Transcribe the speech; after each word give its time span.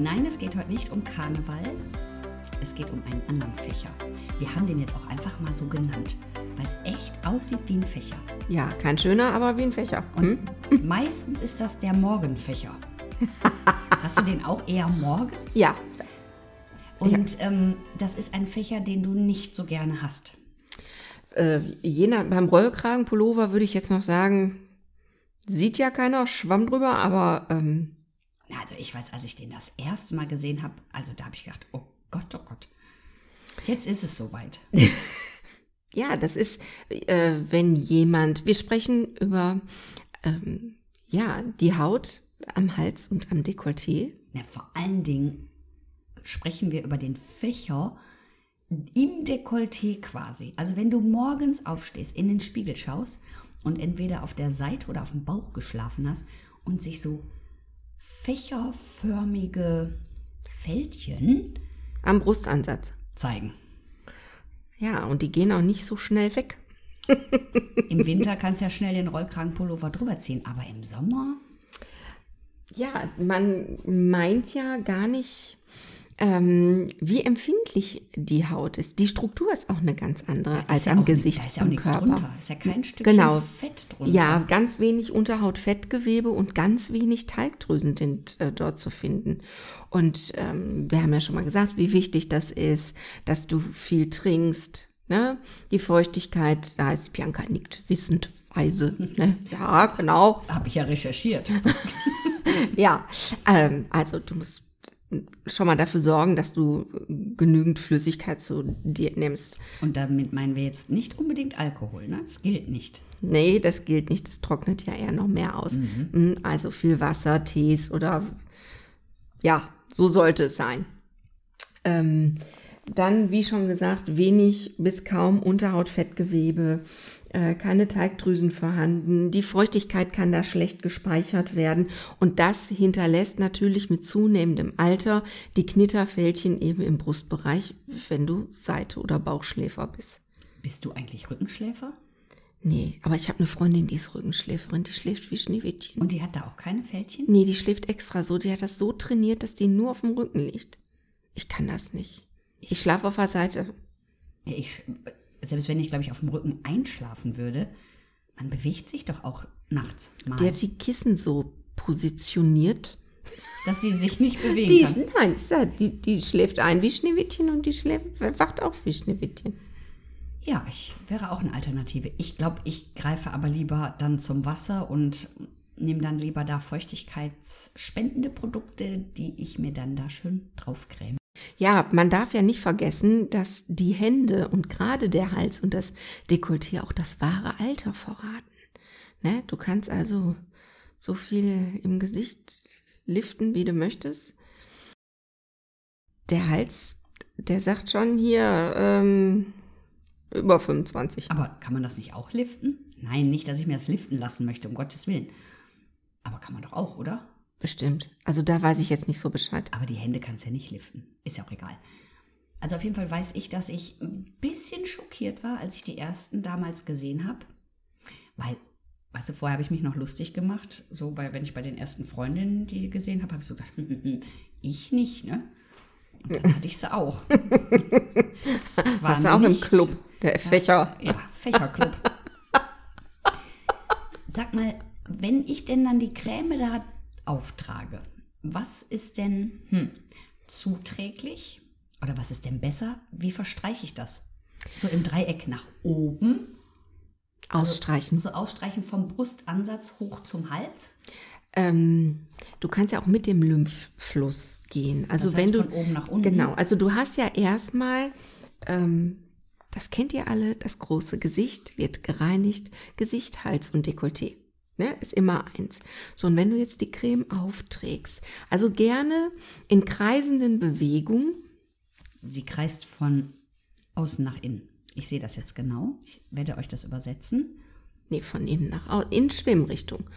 Nein, 0.00 0.24
es 0.24 0.38
geht 0.38 0.56
heute 0.56 0.70
nicht 0.70 0.92
um 0.92 1.04
Karneval. 1.04 1.62
Es 2.62 2.74
geht 2.74 2.90
um 2.90 3.02
einen 3.02 3.20
anderen 3.28 3.54
Fächer. 3.54 3.90
Wir 4.38 4.54
haben 4.56 4.66
den 4.66 4.78
jetzt 4.78 4.96
auch 4.96 5.06
einfach 5.10 5.38
mal 5.40 5.52
so 5.52 5.66
genannt, 5.66 6.16
weil 6.56 6.66
es 6.66 6.78
echt 6.90 7.26
aussieht 7.26 7.58
wie 7.66 7.74
ein 7.74 7.84
Fächer. 7.84 8.16
Ja, 8.48 8.70
kein 8.80 8.96
schöner, 8.96 9.34
aber 9.34 9.58
wie 9.58 9.62
ein 9.62 9.72
Fächer. 9.72 10.02
Und 10.16 10.38
hm? 10.70 10.88
meistens 10.88 11.42
ist 11.42 11.60
das 11.60 11.80
der 11.80 11.92
Morgenfächer. 11.92 12.74
Hast 14.02 14.18
du 14.18 14.22
den 14.22 14.42
auch 14.42 14.66
eher 14.66 14.88
morgens? 14.88 15.54
Ja. 15.54 15.74
Und 16.98 17.38
ja. 17.38 17.48
Ähm, 17.48 17.76
das 17.98 18.14
ist 18.14 18.34
ein 18.34 18.46
Fächer, 18.46 18.80
den 18.80 19.02
du 19.02 19.12
nicht 19.12 19.54
so 19.54 19.66
gerne 19.66 20.00
hast. 20.00 20.38
Äh, 21.34 21.58
je 21.82 22.06
nach, 22.06 22.24
beim 22.24 22.48
Rollkragenpullover 22.48 23.52
würde 23.52 23.66
ich 23.66 23.74
jetzt 23.74 23.90
noch 23.90 24.00
sagen, 24.00 24.60
sieht 25.46 25.76
ja 25.76 25.90
keiner, 25.90 26.26
Schwamm 26.26 26.70
drüber, 26.70 26.96
aber 26.96 27.48
ähm, 27.50 27.96
also 28.58 28.74
ich 28.78 28.94
weiß, 28.94 29.12
als 29.12 29.24
ich 29.24 29.36
den 29.36 29.50
das 29.50 29.72
erste 29.76 30.14
Mal 30.14 30.26
gesehen 30.26 30.62
habe, 30.62 30.74
also 30.92 31.12
da 31.16 31.24
habe 31.24 31.34
ich 31.34 31.44
gedacht, 31.44 31.66
oh 31.72 31.82
Gott, 32.10 32.34
oh 32.34 32.44
Gott, 32.48 32.68
jetzt 33.66 33.86
ist 33.86 34.02
es 34.02 34.16
soweit. 34.16 34.60
ja, 35.94 36.16
das 36.16 36.36
ist, 36.36 36.62
äh, 36.88 37.36
wenn 37.50 37.76
jemand, 37.76 38.46
wir 38.46 38.54
sprechen 38.54 39.14
über, 39.16 39.60
ähm, 40.22 40.76
ja, 41.08 41.42
die 41.60 41.76
Haut 41.76 42.22
am 42.54 42.76
Hals 42.76 43.08
und 43.08 43.30
am 43.32 43.42
Dekolleté. 43.42 44.12
Ja, 44.32 44.42
vor 44.48 44.70
allen 44.74 45.02
Dingen 45.02 45.48
sprechen 46.22 46.70
wir 46.70 46.84
über 46.84 46.98
den 46.98 47.16
Fächer 47.16 47.96
im 48.68 49.24
Dekolleté 49.24 50.00
quasi. 50.00 50.54
Also 50.56 50.76
wenn 50.76 50.90
du 50.90 51.00
morgens 51.00 51.66
aufstehst, 51.66 52.16
in 52.16 52.28
den 52.28 52.40
Spiegel 52.40 52.76
schaust 52.76 53.22
und 53.64 53.78
entweder 53.78 54.22
auf 54.22 54.34
der 54.34 54.52
Seite 54.52 54.88
oder 54.88 55.02
auf 55.02 55.10
dem 55.10 55.24
Bauch 55.24 55.52
geschlafen 55.52 56.08
hast 56.08 56.24
und 56.64 56.82
sich 56.82 57.02
so 57.02 57.24
fächerförmige 58.00 59.92
Fältchen 60.42 61.58
am 62.02 62.20
Brustansatz 62.20 62.92
zeigen. 63.14 63.52
Ja, 64.78 65.04
und 65.04 65.20
die 65.22 65.30
gehen 65.30 65.52
auch 65.52 65.60
nicht 65.60 65.84
so 65.84 65.96
schnell 65.96 66.34
weg. 66.34 66.56
Im 67.88 68.06
Winter 68.06 68.36
kannst 68.36 68.60
du 68.60 68.64
ja 68.64 68.70
schnell 68.70 68.94
den 68.94 69.08
Rollkragenpullover 69.08 69.90
drüber 69.90 70.18
ziehen, 70.18 70.42
aber 70.46 70.64
im 70.66 70.82
Sommer? 70.82 71.36
Ja, 72.74 72.88
man 73.18 73.78
meint 73.84 74.54
ja 74.54 74.78
gar 74.78 75.06
nicht, 75.06 75.58
ähm, 76.20 76.86
wie 77.00 77.22
empfindlich 77.22 78.02
die 78.14 78.46
Haut 78.46 78.76
ist. 78.76 78.98
Die 78.98 79.08
Struktur 79.08 79.50
ist 79.52 79.70
auch 79.70 79.78
eine 79.78 79.94
ganz 79.94 80.24
andere 80.26 80.62
als 80.68 80.84
ja 80.84 80.92
am 80.92 81.00
auch, 81.00 81.04
Gesicht 81.06 81.42
da 81.42 81.48
ist 81.48 81.56
ja 81.56 81.62
auch 81.64 81.76
Körper. 81.76 81.98
Drunter. 81.98 82.20
Da 82.20 82.34
ist 82.38 82.48
ja 82.50 82.54
kein 82.56 82.84
Stückchen 82.84 83.16
genau. 83.16 83.40
Fett 83.40 83.86
drunter. 83.88 84.12
Ja, 84.12 84.38
ganz 84.40 84.78
wenig 84.78 85.12
Unterhautfettgewebe 85.12 86.28
und 86.28 86.54
ganz 86.54 86.92
wenig 86.92 87.26
Talgdrüsen 87.26 87.96
sind 87.96 88.38
äh, 88.40 88.52
dort 88.52 88.78
zu 88.78 88.90
finden. 88.90 89.38
Und 89.88 90.32
ähm, 90.36 90.90
wir 90.90 91.02
haben 91.02 91.12
ja 91.12 91.20
schon 91.20 91.34
mal 91.34 91.44
gesagt, 91.44 91.78
wie 91.78 91.92
wichtig 91.92 92.28
das 92.28 92.50
ist, 92.50 92.96
dass 93.24 93.46
du 93.46 93.58
viel 93.58 94.10
trinkst. 94.10 94.88
Ne? 95.08 95.38
Die 95.70 95.78
Feuchtigkeit, 95.78 96.78
da 96.78 96.92
ist 96.92 97.14
Bianca 97.14 97.44
nickt 97.48 97.82
wissendweise. 97.88 98.94
Ne? 99.16 99.38
Ja, 99.50 99.86
genau. 99.86 100.42
Habe 100.48 100.68
ich 100.68 100.74
ja 100.74 100.84
recherchiert. 100.84 101.50
ja, 102.76 103.04
ähm, 103.46 103.86
also 103.90 104.18
du 104.18 104.34
musst 104.34 104.69
schon 105.46 105.66
mal 105.66 105.76
dafür 105.76 106.00
sorgen, 106.00 106.36
dass 106.36 106.52
du 106.52 106.86
genügend 107.36 107.78
Flüssigkeit 107.78 108.40
zu 108.40 108.64
dir 108.84 109.12
nimmst. 109.16 109.58
Und 109.80 109.96
damit 109.96 110.32
meinen 110.32 110.54
wir 110.54 110.62
jetzt 110.62 110.90
nicht 110.90 111.18
unbedingt 111.18 111.58
Alkohol, 111.58 112.06
ne? 112.06 112.20
Das 112.22 112.42
gilt 112.42 112.68
nicht. 112.68 113.02
Nee, 113.20 113.58
das 113.58 113.84
gilt 113.84 114.08
nicht. 114.08 114.28
Das 114.28 114.40
trocknet 114.40 114.86
ja 114.86 114.94
eher 114.94 115.12
noch 115.12 115.26
mehr 115.26 115.58
aus. 115.58 115.76
Mhm. 115.76 116.08
mhm. 116.12 116.36
Also 116.42 116.70
viel 116.70 117.00
Wasser, 117.00 117.44
Tees 117.44 117.90
oder 117.92 118.22
ja, 119.42 119.68
so 119.88 120.06
sollte 120.06 120.44
es 120.44 120.56
sein. 120.56 120.84
Ähm, 121.84 122.36
dann, 122.94 123.30
wie 123.30 123.44
schon 123.44 123.68
gesagt, 123.68 124.16
wenig 124.16 124.76
bis 124.78 125.04
kaum 125.04 125.40
Unterhautfettgewebe, 125.40 126.80
äh, 126.80 126.88
keine 127.32 127.86
Teigdrüsen 127.86 128.50
vorhanden, 128.50 129.30
die 129.30 129.42
Feuchtigkeit 129.42 130.12
kann 130.12 130.32
da 130.32 130.42
schlecht 130.42 130.82
gespeichert 130.82 131.54
werden 131.54 131.86
und 132.18 132.40
das 132.40 132.68
hinterlässt 132.68 133.38
natürlich 133.38 133.88
mit 133.88 134.04
zunehmendem 134.04 134.72
Alter 134.78 135.22
die 135.56 135.64
Knitterfältchen 135.64 136.60
eben 136.60 136.82
im 136.82 136.98
Brustbereich, 136.98 137.74
wenn 138.08 138.26
du 138.26 138.48
Seite- 138.50 139.00
oder 139.00 139.20
Bauchschläfer 139.20 139.86
bist. 139.86 140.20
Bist 140.60 140.84
du 140.84 140.92
eigentlich 140.92 141.30
Rückenschläfer? 141.30 141.92
Nee, 142.62 142.98
aber 143.02 143.14
ich 143.14 143.28
habe 143.28 143.38
eine 143.38 143.46
Freundin, 143.46 143.86
die 143.86 143.94
ist 143.94 144.14
Rückenschläferin, 144.14 144.82
die 144.82 144.92
schläft 144.92 145.30
wie 145.30 145.38
Schneewittchen. 145.38 146.02
Und 146.02 146.12
die 146.12 146.22
hat 146.22 146.36
da 146.36 146.42
auch 146.42 146.56
keine 146.58 146.82
Fältchen? 146.84 147.24
Nee, 147.28 147.44
die 147.44 147.54
schläft 147.54 147.88
extra 147.88 148.22
so, 148.22 148.36
die 148.36 148.52
hat 148.52 148.60
das 148.60 148.76
so 148.76 148.92
trainiert, 148.92 149.42
dass 149.42 149.54
die 149.54 149.66
nur 149.66 149.92
auf 149.92 150.02
dem 150.02 150.10
Rücken 150.12 150.40
liegt. 150.40 150.78
Ich 151.34 151.48
kann 151.48 151.66
das 151.66 151.94
nicht. 151.94 152.26
Ich 152.60 152.80
schlafe 152.80 153.08
auf 153.08 153.16
der 153.16 153.28
Seite. 153.28 153.72
Ich, 154.44 154.82
selbst 155.42 155.68
wenn 155.68 155.80
ich, 155.80 155.88
glaube 155.88 156.02
ich, 156.02 156.10
auf 156.10 156.20
dem 156.20 156.28
Rücken 156.28 156.60
einschlafen 156.62 157.36
würde, 157.36 157.68
man 158.36 158.50
bewegt 158.50 158.88
sich 158.88 159.04
doch 159.04 159.24
auch 159.24 159.44
nachts 159.68 160.16
mal. 160.26 160.36
Die 160.36 160.46
hat 160.46 160.60
die 160.60 160.76
Kissen 160.76 161.16
so 161.16 161.52
positioniert. 161.76 162.98
Dass 163.66 163.82
sie 163.82 163.92
sich 163.92 164.20
nicht 164.20 164.42
bewegen 164.42 164.68
die, 164.68 165.04
kann. 165.12 165.36
Nein, 165.50 165.72
die, 165.78 166.00
die 166.00 166.22
schläft 166.22 166.58
ein 166.58 166.82
wie 166.82 166.90
Schneewittchen 166.90 167.50
und 167.50 167.66
die 167.66 167.72
schläft, 167.72 168.06
wacht 168.38 168.62
auf 168.62 168.84
wie 168.86 168.92
Schneewittchen. 168.92 169.58
Ja, 170.42 170.64
ich 170.68 170.94
wäre 171.08 171.30
auch 171.30 171.40
eine 171.40 171.52
Alternative. 171.52 172.10
Ich 172.16 172.38
glaube, 172.38 172.56
ich 172.64 172.94
greife 172.94 173.32
aber 173.32 173.48
lieber 173.48 173.94
dann 173.98 174.18
zum 174.18 174.46
Wasser 174.46 174.90
und 174.90 175.28
nehme 175.76 176.00
dann 176.00 176.18
lieber 176.18 176.44
da 176.44 176.60
feuchtigkeitsspendende 176.60 178.30
Produkte, 178.30 178.98
die 178.98 179.40
ich 179.42 179.58
mir 179.58 179.72
dann 179.72 179.96
da 179.96 180.08
schön 180.08 180.48
draufcreme. 180.56 181.19
Ja, 181.56 181.88
man 181.92 182.10
darf 182.10 182.34
ja 182.34 182.42
nicht 182.42 182.60
vergessen, 182.60 183.30
dass 183.30 183.64
die 183.68 183.92
Hände 183.92 184.48
und 184.48 184.68
gerade 184.68 185.08
der 185.08 185.32
Hals 185.32 185.60
und 185.60 185.74
das 185.74 185.92
Dekolleté 186.28 186.80
auch 186.80 186.92
das 186.92 187.20
wahre 187.20 187.58
Alter 187.60 187.94
verraten. 187.94 188.50
Ne? 189.22 189.42
Du 189.46 189.56
kannst 189.56 189.90
also 189.90 190.36
so 190.98 191.14
viel 191.14 191.80
im 191.82 191.98
Gesicht 191.98 192.68
liften, 193.06 193.54
wie 193.54 193.64
du 193.64 193.72
möchtest. 193.72 194.36
Der 196.30 196.48
Hals, 196.48 197.04
der 197.36 197.60
sagt 197.60 197.90
schon 197.90 198.18
hier 198.18 198.74
ähm, 198.76 199.52
über 200.32 200.60
25. 200.60 201.30
Aber 201.30 201.56
kann 201.60 201.72
man 201.72 201.82
das 201.82 201.96
nicht 201.96 202.14
auch 202.14 202.32
liften? 202.32 202.78
Nein, 203.00 203.30
nicht, 203.30 203.48
dass 203.48 203.58
ich 203.58 203.66
mir 203.66 203.74
das 203.74 203.88
liften 203.88 204.18
lassen 204.18 204.44
möchte, 204.44 204.68
um 204.68 204.74
Gottes 204.74 205.06
Willen. 205.06 205.28
Aber 206.22 206.38
kann 206.38 206.52
man 206.52 206.62
doch 206.62 206.72
auch, 206.72 206.98
oder? 206.98 207.26
Bestimmt. 207.60 208.08
Also 208.24 208.42
da 208.42 208.60
weiß 208.60 208.80
ich 208.80 208.88
jetzt 208.88 209.06
nicht 209.06 209.20
so 209.20 209.30
Bescheid. 209.30 209.70
Aber 209.72 209.86
die 209.86 209.94
Hände 209.94 210.18
kannst 210.18 210.44
du 210.44 210.48
ja 210.48 210.52
nicht 210.52 210.70
liften. 210.70 211.06
Ist 211.24 211.36
ja 211.36 211.44
auch 211.44 211.52
egal. 211.52 211.76
Also 212.58 212.76
auf 212.76 212.84
jeden 212.84 212.96
Fall 212.96 213.10
weiß 213.10 213.34
ich, 213.34 213.50
dass 213.50 213.68
ich 213.68 214.00
ein 214.00 214.34
bisschen 214.40 214.86
schockiert 214.86 215.44
war, 215.44 215.58
als 215.58 215.76
ich 215.76 215.84
die 215.84 215.98
ersten 215.98 216.42
damals 216.42 216.86
gesehen 216.86 217.28
habe. 217.28 217.40
Weil, 218.36 218.56
weißt 219.12 219.28
du, 219.28 219.32
vorher 219.34 219.54
habe 219.54 219.62
ich 219.62 219.70
mich 219.70 219.82
noch 219.82 219.94
lustig 219.94 220.32
gemacht. 220.32 220.84
So, 220.90 221.10
bei, 221.10 221.34
wenn 221.34 221.42
ich 221.42 221.52
bei 221.52 221.62
den 221.62 221.76
ersten 221.76 222.04
Freundinnen 222.04 222.66
die 222.66 222.88
gesehen 222.88 223.22
habe, 223.22 223.34
habe 223.34 223.42
ich 223.42 223.48
so 223.48 223.54
gedacht, 223.54 223.72
ich 224.62 224.92
nicht, 224.92 225.26
ne? 225.26 225.44
Und 226.22 226.32
dann 226.32 226.54
hatte 226.54 226.66
ich 226.66 226.76
sie 226.76 226.92
auch. 226.92 227.22
Warst 229.00 229.24
du 229.24 229.32
auch 229.32 229.40
im 229.40 229.58
Club, 229.58 229.88
der 230.20 230.38
Fächer. 230.38 230.94
Ja, 231.00 231.14
Fächerclub. 231.32 231.92
Sag 234.28 234.52
mal, 234.52 234.74
wenn 235.08 235.46
ich 235.46 235.64
denn 235.64 235.84
dann 235.84 235.98
die 235.98 236.12
Creme 236.12 236.58
da 236.58 236.84
auftrage. 237.24 238.00
Was 238.42 238.82
ist 238.82 239.18
denn 239.18 239.52
hm, 239.68 239.90
zuträglich 240.46 241.60
oder 242.02 242.16
was 242.16 242.30
ist 242.30 242.44
denn 242.44 242.60
besser? 242.60 242.98
Wie 243.12 243.32
verstreiche 243.32 243.84
ich 243.84 243.94
das? 243.94 244.30
So 244.76 244.88
im 244.88 245.02
Dreieck 245.02 245.48
nach 245.48 245.66
oben. 245.82 246.46
Ausstreichen. 247.48 248.18
Also, 248.18 248.28
so 248.28 248.34
ausstreichen 248.34 248.84
vom 248.84 249.08
Brustansatz 249.08 249.94
hoch 249.98 250.22
zum 250.24 250.50
Hals. 250.50 250.90
Ähm, 251.54 252.26
du 252.60 252.68
kannst 252.68 252.92
ja 252.92 253.00
auch 253.00 253.06
mit 253.06 253.26
dem 253.26 253.42
Lymphfluss 253.42 254.62
gehen. 254.70 255.06
Also 255.10 255.28
das 255.28 255.36
heißt 255.36 255.46
wenn 255.46 255.52
du 255.52 255.64
von 255.64 255.72
oben 255.72 255.92
nach 255.92 256.08
unten. 256.08 256.22
Genau. 256.22 256.52
Also 256.52 256.76
du 256.76 256.92
hast 256.92 257.16
ja 257.16 257.26
erstmal, 257.26 258.12
ähm, 258.66 259.18
das 259.72 259.90
kennt 259.90 260.12
ihr 260.12 260.28
alle, 260.28 260.54
das 260.54 260.78
große 260.78 261.18
Gesicht 261.18 261.76
wird 261.76 262.04
gereinigt, 262.04 262.70
Gesicht, 262.96 263.44
Hals 263.44 263.70
und 263.72 263.88
Dekolleté. 263.88 264.36
Ne, 264.80 264.96
ist 265.02 265.12
immer 265.12 265.44
eins. 265.58 265.80
So, 266.16 266.26
und 266.26 266.36
wenn 266.36 266.48
du 266.48 266.56
jetzt 266.56 266.80
die 266.80 266.90
Creme 266.90 267.26
aufträgst, 267.30 268.22
also 268.48 268.70
gerne 268.70 269.30
in 269.68 269.84
kreisenden 269.84 270.58
Bewegungen. 270.58 271.34
Sie 272.22 272.46
kreist 272.46 272.86
von 272.86 273.30
außen 273.94 274.24
nach 274.24 274.42
innen. 274.42 274.66
Ich 274.94 275.06
sehe 275.06 275.20
das 275.20 275.36
jetzt 275.36 275.54
genau. 275.54 275.98
Ich 276.02 276.22
werde 276.30 276.56
euch 276.56 276.66
das 276.66 276.84
übersetzen. 276.84 277.60
Nee, 278.08 278.22
von 278.22 278.48
innen 278.48 278.70
nach 278.70 278.88
außen, 278.88 279.12
in 279.12 279.28
Schwimmrichtung. 279.28 280.08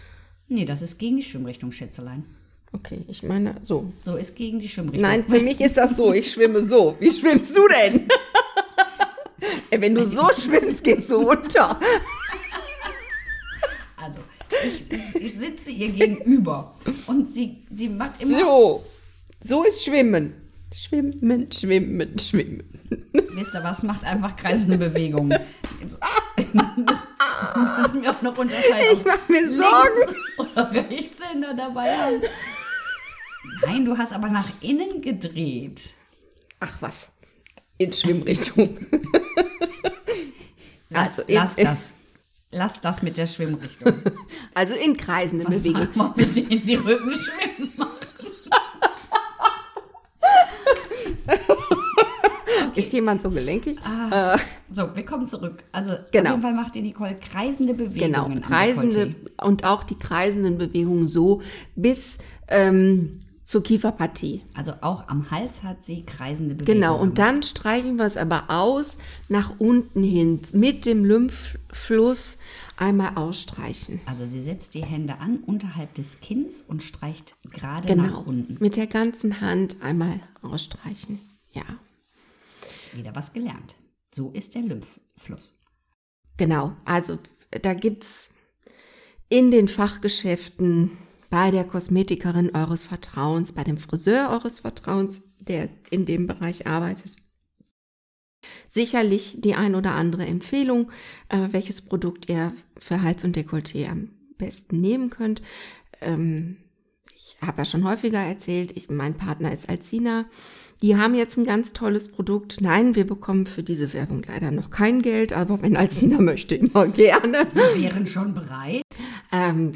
Nee, 0.48 0.64
das 0.64 0.82
ist 0.82 0.98
gegen 0.98 1.18
die 1.18 1.24
Schwimmrichtung, 1.24 1.74
Schätzelein. 1.74 2.24
Okay, 2.72 3.02
ich 3.10 3.22
meine 3.24 3.58
so. 3.62 3.92
So 4.02 4.16
ist 4.16 4.38
gegen 4.38 4.60
die 4.60 4.70
Schwimmrichtung. 4.70 5.02
Nein, 5.02 5.26
für 5.26 5.42
mich 5.42 5.60
ist 5.60 5.76
das 5.76 5.98
so. 5.98 6.14
Ich 6.14 6.32
schwimme 6.32 6.62
so. 6.62 6.96
Wie 7.02 7.12
schwimmst 7.12 7.58
du 7.58 7.68
denn? 7.68 8.08
Ey, 9.72 9.82
wenn 9.82 9.94
du 9.94 10.06
so 10.06 10.26
schwimmst, 10.38 10.86
gehst 10.86 11.10
du 11.10 11.18
unter. 11.18 11.78
Ich, 14.90 15.16
ich 15.16 15.34
sitze 15.34 15.72
ihr 15.72 15.90
gegenüber 15.90 16.74
und 17.08 17.34
sie, 17.34 17.58
sie 17.72 17.90
macht 17.90 18.22
immer. 18.22 18.40
So. 18.40 18.84
So 19.44 19.64
ist 19.64 19.84
Schwimmen. 19.84 20.34
Schwimmen, 20.74 21.52
schwimmen, 21.52 22.18
schwimmen. 22.18 22.64
Wisst 23.36 23.54
ihr 23.54 23.64
was? 23.64 23.84
Macht 23.84 24.04
einfach 24.06 24.36
kreisende 24.36 24.78
Bewegungen. 24.78 25.38
Jetzt 25.82 25.98
müssen 27.78 28.02
wir 28.02 28.10
auch 28.12 28.22
noch 28.22 28.38
unterscheiden. 28.38 29.00
Ich 29.00 29.06
mach 29.06 29.30
mir 29.30 29.50
Sorgen. 29.52 30.16
Oder 30.38 30.72
Rechtshänder 30.90 31.54
dabei 31.54 31.92
haben. 31.96 32.22
Nein, 33.66 33.86
du 33.86 33.98
hast 33.98 34.14
aber 34.14 34.30
nach 34.30 34.48
innen 34.62 35.02
gedreht. 35.02 35.92
Ach 36.60 36.76
was. 36.82 37.10
In 37.78 37.92
Schwimmrichtung. 37.94 38.78
Lass, 40.90 41.20
Also 41.20 41.22
in- 41.24 41.36
lass 41.36 41.56
das. 41.56 41.94
Lass 42.54 42.82
das 42.82 43.02
mit 43.04 43.18
der 43.18 43.28
Schwimmrichtung. 43.28 43.94
Also 44.56 44.76
in 44.76 44.96
kreisende 44.96 45.46
Was 45.48 45.56
Bewegungen. 45.58 45.90
wir 45.96 46.14
mit 46.16 46.36
denen, 46.36 46.64
die 46.66 46.76
Rücken 46.76 47.12
schwimmen 47.16 47.72
machen? 47.76 47.90
Ist 52.76 52.94
jemand 52.94 53.22
so 53.22 53.30
gelenkig? 53.32 53.78
So, 54.72 54.96
wir 54.96 55.06
kommen 55.06 55.26
zurück. 55.28 55.64
Also 55.72 55.94
Genau. 56.12 56.32
auf 56.32 56.36
jeden 56.38 56.42
Fall 56.42 56.54
macht 56.54 56.76
die 56.76 56.82
Nicole 56.82 57.16
kreisende 57.16 57.74
Bewegungen. 57.74 58.36
Genau, 58.36 58.48
kreisende 58.48 59.16
und 59.42 59.64
auch 59.64 59.84
die 59.84 59.98
kreisenden 59.98 60.58
Bewegungen 60.58 61.08
so 61.08 61.42
bis 61.76 62.20
ähm, 62.48 63.12
zur 63.44 63.62
Kieferpartie. 63.64 64.42
Also 64.54 64.74
auch 64.82 65.08
am 65.10 65.30
Hals 65.30 65.64
hat 65.64 65.84
sie 65.84 66.04
kreisende 66.04 66.56
Bewegungen. 66.56 66.80
Genau, 66.82 67.00
und 67.00 67.18
dann 67.20 67.44
streichen 67.44 67.98
wir 67.98 68.06
es 68.06 68.16
aber 68.18 68.46
aus 68.50 69.00
nach 69.28 69.60
unten 69.60 70.02
hin 70.04 70.40
mit 70.54 70.86
dem 70.86 71.04
Lymphfluss 71.06 72.38
einmal 72.78 73.16
ausstreichen. 73.18 74.00
Also 74.06 74.26
sie 74.26 74.42
setzt 74.42 74.74
die 74.74 74.84
Hände 74.86 75.20
an 75.20 75.40
unterhalb 75.46 75.94
des 75.96 76.22
Kinns 76.22 76.62
und 76.62 76.84
streicht 76.84 77.36
gerade 77.52 77.88
Genau, 77.88 78.04
nach 78.04 78.26
unten. 78.26 78.58
mit 78.60 78.76
der 78.78 78.88
ganzen 78.88 79.42
Hand 79.42 79.82
einmal 79.82 80.20
ausstreichen. 80.42 81.20
Ja, 81.52 81.64
Wieder 82.94 83.16
was 83.16 83.34
gelernt. 83.34 83.76
So 84.12 84.30
ist 84.32 84.56
der 84.56 84.62
Lymphfluss. 84.64 85.60
genau. 86.38 86.76
Also 86.86 87.18
da 87.62 87.74
gibt's 87.74 88.30
in 89.30 89.52
den 89.52 89.68
Fachgeschäften 89.68 90.92
bei 91.34 91.50
der 91.50 91.64
Kosmetikerin 91.64 92.54
eures 92.54 92.86
Vertrauens, 92.86 93.54
bei 93.54 93.64
dem 93.64 93.80
Friseur 93.80 94.30
eures 94.30 94.60
Vertrauens, 94.60 95.40
der 95.40 95.68
in 95.90 96.06
dem 96.06 96.28
Bereich 96.28 96.68
arbeitet, 96.68 97.16
sicherlich 98.70 99.42
die 99.42 99.56
ein 99.56 99.74
oder 99.74 99.96
andere 99.96 100.28
Empfehlung, 100.28 100.92
äh, 101.30 101.48
welches 101.50 101.82
Produkt 101.82 102.30
ihr 102.30 102.52
für 102.78 103.02
Hals 103.02 103.24
und 103.24 103.36
Dekolleté 103.36 103.90
am 103.90 104.10
besten 104.38 104.80
nehmen 104.80 105.10
könnt. 105.10 105.42
Ähm, 106.02 106.58
ich 107.16 107.38
habe 107.42 107.58
ja 107.58 107.66
schon 107.66 107.84
häufiger 107.84 108.20
erzählt, 108.20 108.78
ich, 108.78 108.92
mein 108.92 109.16
Partner 109.16 109.52
ist 109.52 109.70
Alcina. 109.70 110.26
Die 110.84 110.98
haben 110.98 111.16
jetzt 111.16 111.38
ein 111.38 111.46
ganz 111.46 111.74
tolles 111.74 112.10
Produkt. 112.10 112.62
Nein, 112.62 112.96
wir 112.96 113.08
bekommen 113.08 113.48
für 113.48 113.64
diese 113.64 113.92
Werbung 113.94 114.22
leider 114.28 114.52
noch 114.52 114.70
kein 114.70 115.02
Geld, 115.02 115.34
aber 115.34 115.64
wenn 115.64 115.78
Alcina 115.78 116.22
möchte, 116.22 116.54
immer 116.54 116.86
gerne. 116.86 117.48
Wir 117.54 117.82
wären 117.82 118.06
schon 118.06 118.36
bereit. 118.36 118.84
Ähm, 119.32 119.72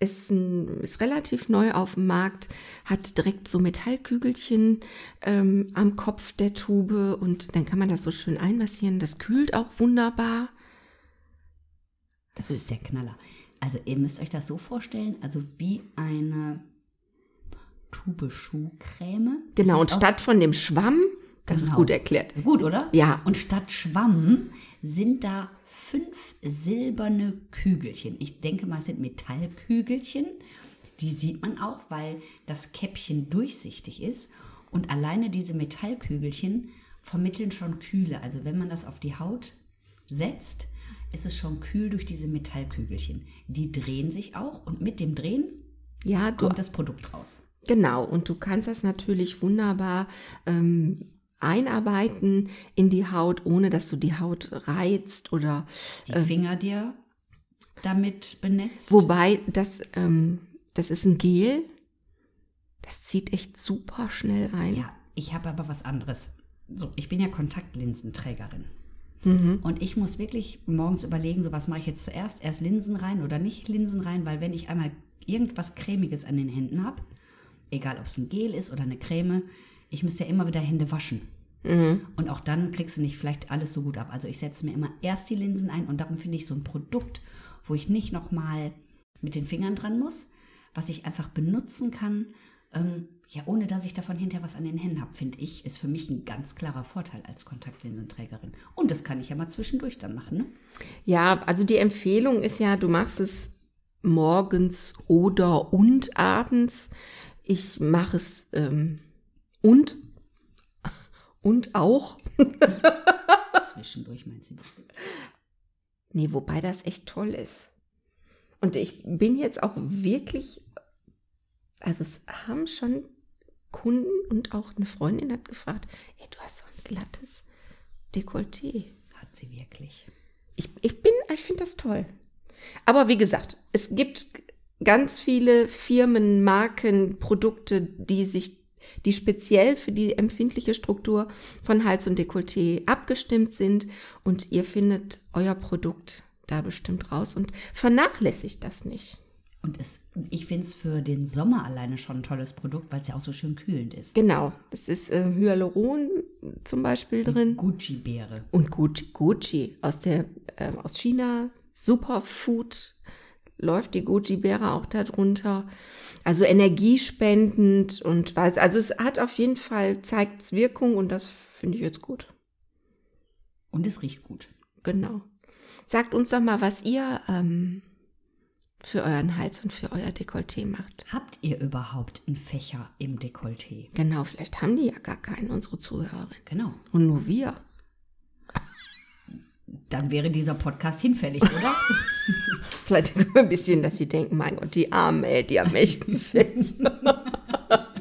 ist, 0.00 0.30
ein, 0.30 0.80
ist 0.80 1.00
relativ 1.00 1.48
neu 1.48 1.72
auf 1.72 1.94
dem 1.94 2.06
Markt, 2.06 2.48
hat 2.84 3.16
direkt 3.16 3.48
so 3.48 3.58
Metallkügelchen 3.58 4.80
ähm, 5.22 5.70
am 5.74 5.96
Kopf 5.96 6.32
der 6.32 6.52
Tube 6.54 7.16
und 7.20 7.54
dann 7.54 7.64
kann 7.64 7.78
man 7.78 7.88
das 7.88 8.02
so 8.02 8.10
schön 8.10 8.36
einmassieren. 8.38 8.98
Das 8.98 9.18
kühlt 9.18 9.54
auch 9.54 9.68
wunderbar. 9.78 10.48
Das 12.34 12.50
ist 12.50 12.70
der 12.70 12.78
Knaller. 12.78 13.16
Also 13.60 13.78
ihr 13.84 13.96
müsst 13.96 14.20
euch 14.20 14.28
das 14.30 14.46
so 14.46 14.58
vorstellen, 14.58 15.16
also 15.22 15.42
wie 15.58 15.82
eine 15.96 16.62
Tube 17.90 18.30
Schuhcreme. 18.30 19.38
Genau, 19.54 19.76
ist 19.82 19.92
und 19.92 19.98
statt 20.02 20.20
von 20.20 20.40
dem 20.40 20.52
Schwamm, 20.52 20.98
das 21.46 21.58
ist 21.58 21.66
Genau. 21.66 21.76
gut 21.78 21.90
erklärt. 21.90 22.34
Gut, 22.42 22.62
oder? 22.62 22.88
Ja. 22.92 23.22
Und 23.24 23.36
statt 23.36 23.70
Schwamm 23.70 24.50
sind 24.82 25.24
da 25.24 25.48
fünf 25.94 26.34
silberne 26.42 27.34
Kügelchen. 27.52 28.16
Ich 28.18 28.40
denke 28.40 28.66
mal, 28.66 28.80
es 28.80 28.86
sind 28.86 28.98
Metallkügelchen. 28.98 30.26
Die 30.98 31.08
sieht 31.08 31.40
man 31.40 31.58
auch, 31.58 31.82
weil 31.88 32.20
das 32.46 32.72
Käppchen 32.72 33.30
durchsichtig 33.30 34.02
ist. 34.02 34.30
Und 34.72 34.90
alleine 34.90 35.30
diese 35.30 35.54
Metallkügelchen 35.54 36.70
vermitteln 37.00 37.52
schon 37.52 37.78
Kühle. 37.78 38.20
Also 38.24 38.44
wenn 38.44 38.58
man 38.58 38.68
das 38.70 38.86
auf 38.86 38.98
die 38.98 39.14
Haut 39.16 39.52
setzt, 40.10 40.66
ist 41.12 41.26
es 41.26 41.36
schon 41.36 41.60
kühl 41.60 41.90
durch 41.90 42.06
diese 42.06 42.26
Metallkügelchen. 42.26 43.26
Die 43.46 43.70
drehen 43.70 44.10
sich 44.10 44.34
auch 44.34 44.66
und 44.66 44.80
mit 44.80 44.98
dem 44.98 45.14
Drehen 45.14 45.44
Ja, 46.02 46.32
kommt 46.32 46.58
das 46.58 46.72
Produkt 46.72 47.14
raus. 47.14 47.42
genau. 47.68 48.04
Und 48.04 48.28
du 48.28 48.34
kannst 48.34 48.66
das 48.66 48.82
natürlich 48.82 49.42
wunderbar 49.42 50.08
ähm, 50.44 50.98
einarbeiten 51.40 52.48
in 52.74 52.90
die 52.90 53.06
Haut, 53.06 53.44
ohne 53.44 53.70
dass 53.70 53.88
du 53.88 53.96
die 53.96 54.18
Haut 54.18 54.48
reizt 54.68 55.32
oder 55.32 55.66
Die 56.08 56.12
Finger 56.12 56.56
dir 56.56 56.94
damit 57.82 58.40
benetzt. 58.40 58.90
Wobei, 58.92 59.40
das, 59.46 59.82
ähm, 59.94 60.38
das 60.74 60.90
ist 60.90 61.04
ein 61.04 61.18
Gel. 61.18 61.62
Das 62.82 63.02
zieht 63.02 63.32
echt 63.32 63.60
super 63.60 64.08
schnell 64.08 64.50
ein. 64.54 64.76
Ja, 64.76 64.92
ich 65.14 65.34
habe 65.34 65.48
aber 65.48 65.68
was 65.68 65.84
anderes. 65.84 66.34
So, 66.72 66.90
ich 66.96 67.08
bin 67.08 67.20
ja 67.20 67.28
Kontaktlinsenträgerin. 67.28 68.64
Und 69.62 69.80
ich 69.80 69.96
muss 69.96 70.18
wirklich 70.18 70.60
morgens 70.66 71.02
überlegen, 71.02 71.42
so 71.42 71.50
was 71.50 71.66
mache 71.66 71.78
ich 71.78 71.86
jetzt 71.86 72.04
zuerst? 72.04 72.44
Erst 72.44 72.60
Linsen 72.60 72.96
rein 72.96 73.22
oder 73.22 73.38
nicht 73.38 73.68
Linsen 73.68 74.02
rein, 74.02 74.26
weil 74.26 74.42
wenn 74.42 74.52
ich 74.52 74.68
einmal 74.68 74.90
irgendwas 75.24 75.76
Cremiges 75.76 76.26
an 76.26 76.36
den 76.36 76.50
Händen 76.50 76.84
habe, 76.84 77.00
egal 77.70 77.96
ob 77.98 78.04
es 78.04 78.18
ein 78.18 78.28
Gel 78.28 78.52
ist 78.52 78.70
oder 78.70 78.82
eine 78.82 78.98
Creme, 78.98 79.44
ich 79.94 80.02
müsste 80.02 80.24
ja 80.24 80.30
immer 80.30 80.46
wieder 80.46 80.60
Hände 80.60 80.90
waschen. 80.90 81.22
Und 82.16 82.28
auch 82.28 82.40
dann 82.40 82.72
kriegst 82.72 82.98
du 82.98 83.00
nicht 83.00 83.16
vielleicht 83.16 83.50
alles 83.50 83.72
so 83.72 83.82
gut 83.82 83.96
ab. 83.96 84.08
Also 84.12 84.28
ich 84.28 84.38
setze 84.38 84.66
mir 84.66 84.74
immer 84.74 84.90
erst 85.00 85.30
die 85.30 85.34
Linsen 85.34 85.70
ein 85.70 85.86
und 85.86 85.98
darum 85.98 86.18
finde 86.18 86.36
ich 86.36 86.46
so 86.46 86.54
ein 86.54 86.64
Produkt, 86.64 87.22
wo 87.64 87.74
ich 87.74 87.88
nicht 87.88 88.12
nochmal 88.12 88.72
mit 89.22 89.34
den 89.34 89.46
Fingern 89.46 89.74
dran 89.74 89.98
muss, 89.98 90.32
was 90.74 90.90
ich 90.90 91.06
einfach 91.06 91.28
benutzen 91.28 91.90
kann, 91.90 92.26
ähm, 92.74 93.08
ja, 93.28 93.42
ohne 93.46 93.66
dass 93.66 93.86
ich 93.86 93.94
davon 93.94 94.16
hinterher 94.16 94.44
was 94.44 94.56
an 94.56 94.64
den 94.64 94.76
Händen 94.76 95.00
habe, 95.00 95.14
finde 95.14 95.38
ich, 95.38 95.64
ist 95.64 95.78
für 95.78 95.88
mich 95.88 96.10
ein 96.10 96.24
ganz 96.24 96.54
klarer 96.54 96.84
Vorteil 96.84 97.22
als 97.26 97.46
Kontaktlinsenträgerin. 97.46 98.52
Und 98.74 98.90
das 98.90 99.02
kann 99.02 99.20
ich 99.20 99.30
ja 99.30 99.36
mal 99.36 99.48
zwischendurch 99.48 99.98
dann 99.98 100.14
machen, 100.14 100.38
ne? 100.38 100.46
Ja, 101.06 101.42
also 101.44 101.64
die 101.64 101.76
Empfehlung 101.76 102.42
ist 102.42 102.60
ja, 102.60 102.76
du 102.76 102.88
machst 102.88 103.20
es 103.20 103.70
morgens 104.02 104.94
oder 105.08 105.72
und 105.72 106.16
abends. 106.18 106.90
Ich 107.42 107.80
mache 107.80 108.16
es 108.16 108.48
ähm, 108.52 108.98
und 109.64 109.96
und 111.40 111.74
auch. 111.74 112.18
Zwischendurch 113.74 114.26
meint 114.26 114.44
sie 114.44 114.54
bestimmt. 114.54 114.92
Nee, 116.12 116.32
wobei 116.32 116.60
das 116.60 116.84
echt 116.84 117.06
toll 117.06 117.30
ist. 117.30 117.70
Und 118.60 118.76
ich 118.76 119.02
bin 119.04 119.36
jetzt 119.36 119.62
auch 119.62 119.72
wirklich, 119.76 120.60
also 121.80 122.02
es 122.02 122.20
haben 122.26 122.66
schon 122.66 123.08
Kunden 123.72 124.26
und 124.30 124.54
auch 124.54 124.76
eine 124.76 124.86
Freundin 124.86 125.32
hat 125.32 125.46
gefragt, 125.46 125.88
ey, 126.18 126.26
du 126.30 126.38
hast 126.38 126.58
so 126.58 126.64
ein 126.66 126.84
glattes 126.84 127.44
Dekolleté. 128.14 128.84
Hat 129.14 129.34
sie 129.34 129.50
wirklich. 129.58 130.06
Ich, 130.56 130.70
ich 130.82 131.02
bin, 131.02 131.12
ich 131.32 131.40
finde 131.40 131.60
das 131.60 131.76
toll. 131.76 132.06
Aber 132.86 133.08
wie 133.08 133.18
gesagt, 133.18 133.56
es 133.72 133.96
gibt 133.96 134.26
ganz 134.82 135.18
viele 135.18 135.68
Firmen, 135.68 136.44
Marken, 136.44 137.18
Produkte, 137.18 137.82
die 137.82 138.24
sich, 138.24 138.63
die 139.04 139.12
speziell 139.12 139.76
für 139.76 139.92
die 139.92 140.16
empfindliche 140.18 140.74
Struktur 140.74 141.28
von 141.62 141.84
Hals 141.84 142.06
und 142.06 142.18
Dekolleté 142.18 142.86
abgestimmt 142.86 143.52
sind 143.52 143.86
und 144.24 144.52
ihr 144.52 144.64
findet 144.64 145.20
euer 145.32 145.54
Produkt 145.54 146.22
da 146.46 146.60
bestimmt 146.60 147.10
raus 147.10 147.36
und 147.36 147.52
vernachlässigt 147.72 148.62
das 148.64 148.84
nicht. 148.84 149.18
Und 149.62 149.80
es, 149.80 150.08
ich 150.28 150.44
finde 150.44 150.66
es 150.66 150.74
für 150.74 151.00
den 151.00 151.26
Sommer 151.26 151.64
alleine 151.64 151.96
schon 151.96 152.18
ein 152.18 152.22
tolles 152.22 152.52
Produkt, 152.52 152.92
weil 152.92 153.00
es 153.00 153.08
ja 153.08 153.14
auch 153.14 153.24
so 153.24 153.32
schön 153.32 153.56
kühlend 153.56 153.94
ist. 153.94 154.14
Genau, 154.14 154.52
es 154.70 154.90
ist 154.90 155.10
äh, 155.10 155.24
Hyaluron 155.24 156.10
zum 156.64 156.82
Beispiel 156.82 157.24
drin 157.24 157.50
und 157.50 157.56
Gucci-Beere. 157.56 158.44
Gucci, 158.52 159.06
Gucci 159.14 159.76
aus 159.80 160.00
der 160.00 160.26
äh, 160.56 160.70
aus 160.82 160.98
China, 160.98 161.48
Superfood 161.72 162.93
läuft 163.64 163.94
die 163.94 164.04
Goji-Beere 164.04 164.72
auch 164.72 164.86
darunter. 164.86 165.66
Also 166.22 166.44
energiespendend 166.44 168.00
und 168.02 168.36
was. 168.36 168.56
Also 168.56 168.78
es 168.78 168.96
hat 168.98 169.18
auf 169.18 169.34
jeden 169.34 169.56
Fall, 169.56 170.02
zeigt 170.02 170.52
Wirkung 170.52 170.96
und 170.96 171.10
das 171.10 171.28
finde 171.28 171.76
ich 171.76 171.82
jetzt 171.82 172.00
gut. 172.00 172.28
Und 173.70 173.86
es 173.86 174.02
riecht 174.02 174.22
gut. 174.24 174.48
Genau. 174.82 175.22
Sagt 175.86 176.14
uns 176.14 176.30
doch 176.30 176.40
mal, 176.40 176.60
was 176.60 176.82
ihr 176.84 177.20
ähm, 177.28 177.82
für 178.80 179.02
euren 179.02 179.36
Hals 179.36 179.60
und 179.62 179.72
für 179.72 179.92
euer 179.92 180.08
Dekolleté 180.08 180.66
macht. 180.66 181.06
Habt 181.12 181.38
ihr 181.42 181.60
überhaupt 181.60 182.22
einen 182.26 182.36
Fächer 182.36 182.90
im 182.98 183.18
Dekolleté? 183.18 183.88
Genau, 183.94 184.24
vielleicht 184.24 184.62
haben 184.62 184.76
die 184.76 184.86
ja 184.86 184.98
gar 184.98 185.20
keinen, 185.20 185.50
unsere 185.50 185.78
Zuhörerin. 185.78 186.28
Genau. 186.44 186.74
Und 186.92 187.06
nur 187.06 187.26
wir. 187.26 187.54
Dann 189.94 190.10
wäre 190.10 190.28
dieser 190.28 190.54
Podcast 190.54 191.02
hinfällig, 191.02 191.40
oder? 191.40 191.72
Vielleicht 192.84 193.16
ein 193.36 193.48
bisschen, 193.48 193.80
dass 193.80 193.96
sie 193.96 194.08
denken, 194.08 194.36
mein 194.36 194.56
Gott, 194.56 194.74
die 194.74 194.90
Armen, 194.90 195.22
ey, 195.22 195.46
die 195.46 195.60
haben 195.60 195.72
echt 195.76 196.08
einen 196.08 196.18
Fächer. 196.18 196.90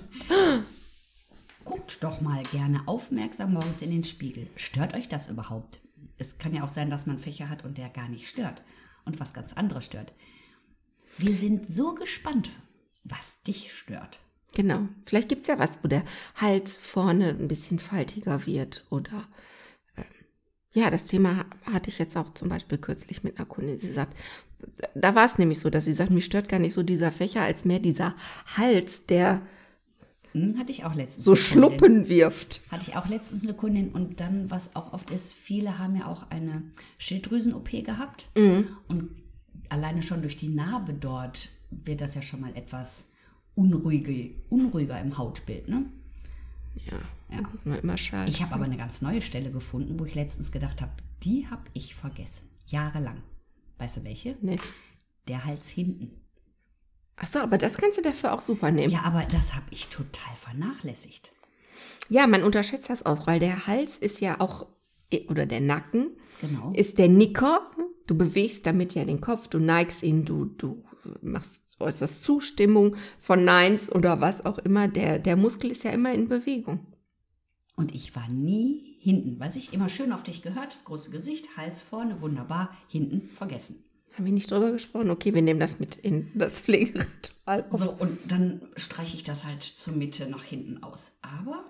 Guckt 1.64 2.04
doch 2.04 2.20
mal 2.20 2.42
gerne 2.52 2.82
aufmerksam 2.88 3.54
morgens 3.54 3.84
in 3.84 3.92
den 3.92 4.04
Spiegel. 4.04 4.48
Stört 4.56 4.96
euch 4.96 5.08
das 5.08 5.30
überhaupt? 5.30 5.82
Es 6.18 6.40
kann 6.40 6.56
ja 6.56 6.64
auch 6.64 6.72
sein, 6.72 6.90
dass 6.90 7.06
man 7.06 7.20
Fächer 7.20 7.48
hat 7.48 7.64
und 7.64 7.78
der 7.78 7.90
gar 7.90 8.10
nicht 8.10 8.28
stört 8.28 8.64
und 9.06 9.20
was 9.20 9.36
ganz 9.36 9.54
anderes 9.54 9.86
stört. 9.86 10.14
Wir 11.20 11.36
sind 11.36 11.68
so 11.68 11.94
gespannt, 11.94 12.50
was 13.04 13.44
dich 13.44 13.72
stört. 13.72 14.18
Genau. 14.56 14.88
Vielleicht 15.06 15.30
gibt's 15.30 15.48
ja 15.48 15.60
was, 15.60 15.78
wo 15.84 15.88
der 15.88 16.04
Hals 16.38 16.78
vorne 16.78 17.30
ein 17.30 17.48
bisschen 17.48 17.78
faltiger 17.78 18.48
wird 18.48 18.88
oder 18.90 19.28
ja, 20.74 20.90
das 20.90 21.06
Thema 21.06 21.46
hatte 21.72 21.90
ich 21.90 22.00
jetzt 22.00 22.18
auch 22.18 22.34
zum 22.34 22.50
Beispiel 22.50 22.78
kürzlich 22.78 23.24
mit 23.24 23.38
einer 23.38 23.46
Kundin. 23.46 23.78
Sie 23.78 23.92
sagt, 23.94 24.18
da 24.96 25.14
war 25.16 25.26
es 25.26 25.38
nämlich 25.38 25.60
so, 25.60 25.70
dass 25.70 25.86
sie 25.86 25.94
sagt, 25.94 26.10
mich 26.12 26.26
stört 26.26 26.50
gar 26.50 26.60
nicht 26.60 26.74
so 26.74 26.84
dieser 26.84 27.12
Fächer, 27.12 27.42
als 27.42 27.66
mehr 27.66 27.80
dieser 27.80 28.16
Hals, 28.58 29.06
der 29.06 29.42
Hm, 30.32 30.58
hatte 30.58 30.72
ich 30.72 30.84
auch 30.84 30.96
letztens. 30.96 31.26
so. 31.26 31.36
Schluppen 31.36 32.08
wirft. 32.08 32.62
Hatte 32.72 32.90
ich 32.90 32.96
auch 32.98 33.08
letztens 33.08 33.44
eine 33.44 33.54
Kundin 33.54 33.90
und 33.90 34.20
dann, 34.20 34.50
was 34.50 34.76
auch 34.76 34.92
oft 34.94 35.12
ist, 35.12 35.34
viele 35.34 35.78
haben 35.78 35.96
ja 35.96 36.08
auch 36.08 36.30
eine 36.32 36.64
Schilddrüsen-OP 36.98 37.70
gehabt 37.86 38.30
und 38.88 39.10
alleine 39.70 40.02
schon 40.02 40.22
durch 40.22 40.38
die 40.38 40.50
Narbe 40.50 40.94
dort 40.94 41.50
wird 41.70 42.02
das 42.02 42.16
ja 42.16 42.24
schon 42.24 42.42
mal 42.42 42.56
etwas 42.56 43.10
unruhige, 43.56 44.32
unruhiger 44.50 45.00
im 45.00 45.18
Hautbild, 45.20 45.68
ne? 45.68 45.86
Ja, 46.86 46.98
ja. 47.42 47.50
muss 47.52 47.66
man 47.66 47.80
immer 47.80 47.98
schauen. 47.98 48.28
Ich 48.28 48.42
habe 48.42 48.54
aber 48.54 48.66
eine 48.66 48.78
ganz 48.78 49.02
neue 49.02 49.22
Stelle 49.22 49.52
gefunden, 49.52 50.00
wo 50.00 50.06
ich 50.06 50.16
letztens 50.16 50.52
gedacht 50.52 50.82
habe, 50.82 50.92
die 51.24 51.48
habe 51.50 51.64
ich 51.74 51.96
vergessen. 51.96 52.50
Jahrelang. 52.68 53.22
Weißt 53.78 53.98
du 53.98 54.04
welche? 54.04 54.38
nee. 54.42 54.58
Der 55.28 55.46
Hals 55.46 55.70
hinten. 55.70 56.20
Ach 57.16 57.28
so, 57.28 57.40
aber 57.40 57.58
das 57.58 57.78
kannst 57.78 57.98
du 57.98 58.02
dafür 58.02 58.34
auch 58.34 58.42
super 58.42 58.72
nehmen. 58.72 58.92
Ja, 58.92 59.04
aber 59.04 59.24
das 59.32 59.56
habe 59.56 59.66
ich 59.72 59.88
total 59.88 60.36
vernachlässigt. 60.36 61.32
Ja, 62.10 62.28
man 62.28 62.44
unterschätzt 62.44 62.90
das 62.90 63.06
auch, 63.06 63.26
weil 63.28 63.40
der 63.40 63.68
Hals 63.68 63.98
ist 63.98 64.20
ja 64.20 64.42
auch, 64.42 64.68
oder 65.30 65.46
der 65.46 65.62
Nacken, 65.62 66.08
Genau. 66.42 66.74
ist 66.76 66.98
der 66.98 67.08
Nicker. 67.08 67.72
Du 68.08 68.18
bewegst 68.18 68.66
damit 68.66 68.96
ja 68.96 69.06
den 69.06 69.22
Kopf, 69.22 69.48
du 69.48 69.60
neigst 69.60 70.04
ihn, 70.04 70.26
du, 70.26 70.44
du 70.46 70.84
machst, 71.22 71.78
äußerst 71.80 72.24
Zustimmung 72.24 72.96
von 73.20 73.46
Neins 73.46 73.90
oder 73.90 74.20
was 74.20 74.46
auch 74.46 74.58
immer. 74.58 74.90
Der, 74.90 75.20
der 75.20 75.38
Muskel 75.38 75.72
ist 75.72 75.84
ja 75.86 75.92
immer 75.92 76.14
in 76.14 76.28
Bewegung. 76.28 76.86
Und 77.76 77.94
ich 77.94 78.16
war 78.16 78.28
nie 78.30 78.98
hinten. 79.00 79.40
Weiß 79.40 79.56
ich, 79.56 79.74
immer 79.74 79.90
schön 79.90 80.12
auf 80.12 80.24
dich 80.24 80.42
gehört, 80.42 80.74
das 80.74 80.86
große 80.86 81.12
Gesicht, 81.12 81.58
Hals 81.58 81.82
vorne, 81.82 82.22
wunderbar, 82.22 82.76
hinten 82.88 83.28
vergessen. 83.28 83.84
Haben 84.14 84.26
wir 84.26 84.34
nicht 84.34 84.52
drüber 84.52 84.72
gesprochen? 84.72 85.10
Okay, 85.10 85.34
wir 85.34 85.42
nehmen 85.42 85.60
das 85.60 85.80
mit 85.80 85.96
in 85.96 86.30
das 86.36 86.62
Pflegeritual. 86.62 87.66
So, 87.72 87.92
und 87.92 88.18
dann 88.32 88.62
streiche 88.76 89.18
ich 89.18 89.24
das 89.24 89.44
halt 89.44 89.64
zur 89.64 89.96
Mitte 89.96 90.30
nach 90.30 90.44
hinten 90.44 90.84
aus. 90.84 91.18
Aber 91.22 91.66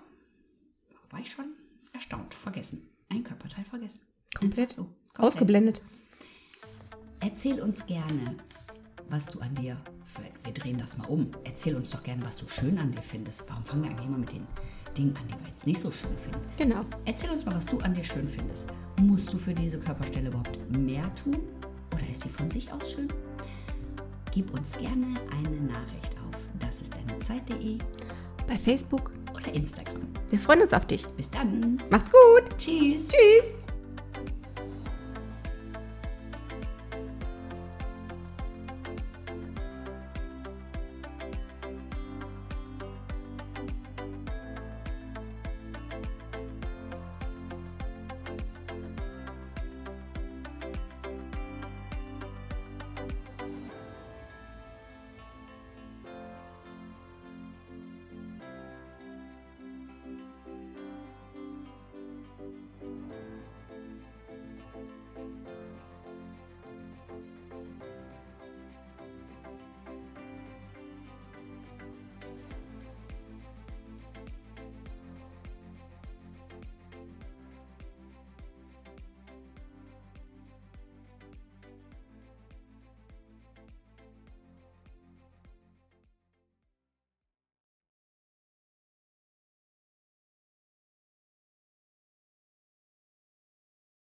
war 1.10 1.20
ich 1.20 1.30
schon 1.30 1.46
erstaunt. 1.92 2.34
Vergessen. 2.34 2.90
Ein 3.08 3.24
Körperteil 3.24 3.64
vergessen. 3.64 4.02
Komplett 4.34 4.70
so. 4.70 4.82
Komplett. 4.82 5.18
ausgeblendet. 5.18 5.82
Erzähl 7.20 7.60
uns 7.62 7.86
gerne, 7.86 8.36
was 9.08 9.26
du 9.26 9.40
an 9.40 9.54
dir, 9.54 9.80
wir 10.42 10.52
drehen 10.52 10.78
das 10.78 10.98
mal 10.98 11.06
um, 11.06 11.34
erzähl 11.44 11.74
uns 11.76 11.90
doch 11.90 12.02
gerne, 12.02 12.24
was 12.24 12.36
du 12.36 12.46
schön 12.48 12.76
an 12.78 12.92
dir 12.92 13.00
findest. 13.00 13.48
Warum 13.48 13.64
fangen 13.64 13.84
wir 13.84 13.90
eigentlich 13.90 14.06
immer 14.06 14.18
mit 14.18 14.32
den 14.32 14.46
Dingen 14.94 15.16
an, 15.16 15.22
die 15.28 15.34
wir 15.42 15.48
jetzt 15.48 15.66
nicht 15.66 15.80
so 15.80 15.90
schön 15.90 16.16
finden? 16.16 16.40
Genau. 16.56 16.84
Erzähl 17.04 17.30
uns 17.30 17.44
mal, 17.44 17.54
was 17.54 17.66
du 17.66 17.78
an 17.80 17.94
dir 17.94 18.04
schön 18.04 18.28
findest. 18.28 18.68
Musst 19.00 19.32
du 19.32 19.38
für 19.38 19.54
diese 19.54 19.78
Körperstelle 19.78 20.28
überhaupt 20.28 20.58
mehr 20.70 21.04
tun? 21.14 21.38
Oder 21.92 22.08
ist 22.10 22.24
die 22.24 22.28
von 22.28 22.48
sich 22.48 22.72
aus 22.72 22.92
schön? 22.92 23.08
Gib 24.30 24.52
uns 24.52 24.72
gerne 24.78 25.06
eine 25.30 25.60
Nachricht 25.60 26.16
auf 26.28 26.34
das 26.58 26.80
ist 26.80 26.94
deine 26.94 27.18
Zeit.de 27.20 27.78
Bei 28.46 28.56
Facebook. 28.56 29.10
oder 29.32 29.52
Instagram. 29.54 30.02
Wir 30.30 30.38
freuen 30.38 30.62
uns 30.62 30.72
auf 30.72 30.86
dich. 30.86 31.06
Bis 31.16 31.30
dann. 31.30 31.82
Macht's 31.90 32.10
gut. 32.10 32.56
Tschüss. 32.58 33.08
Tschüss. 33.08 33.63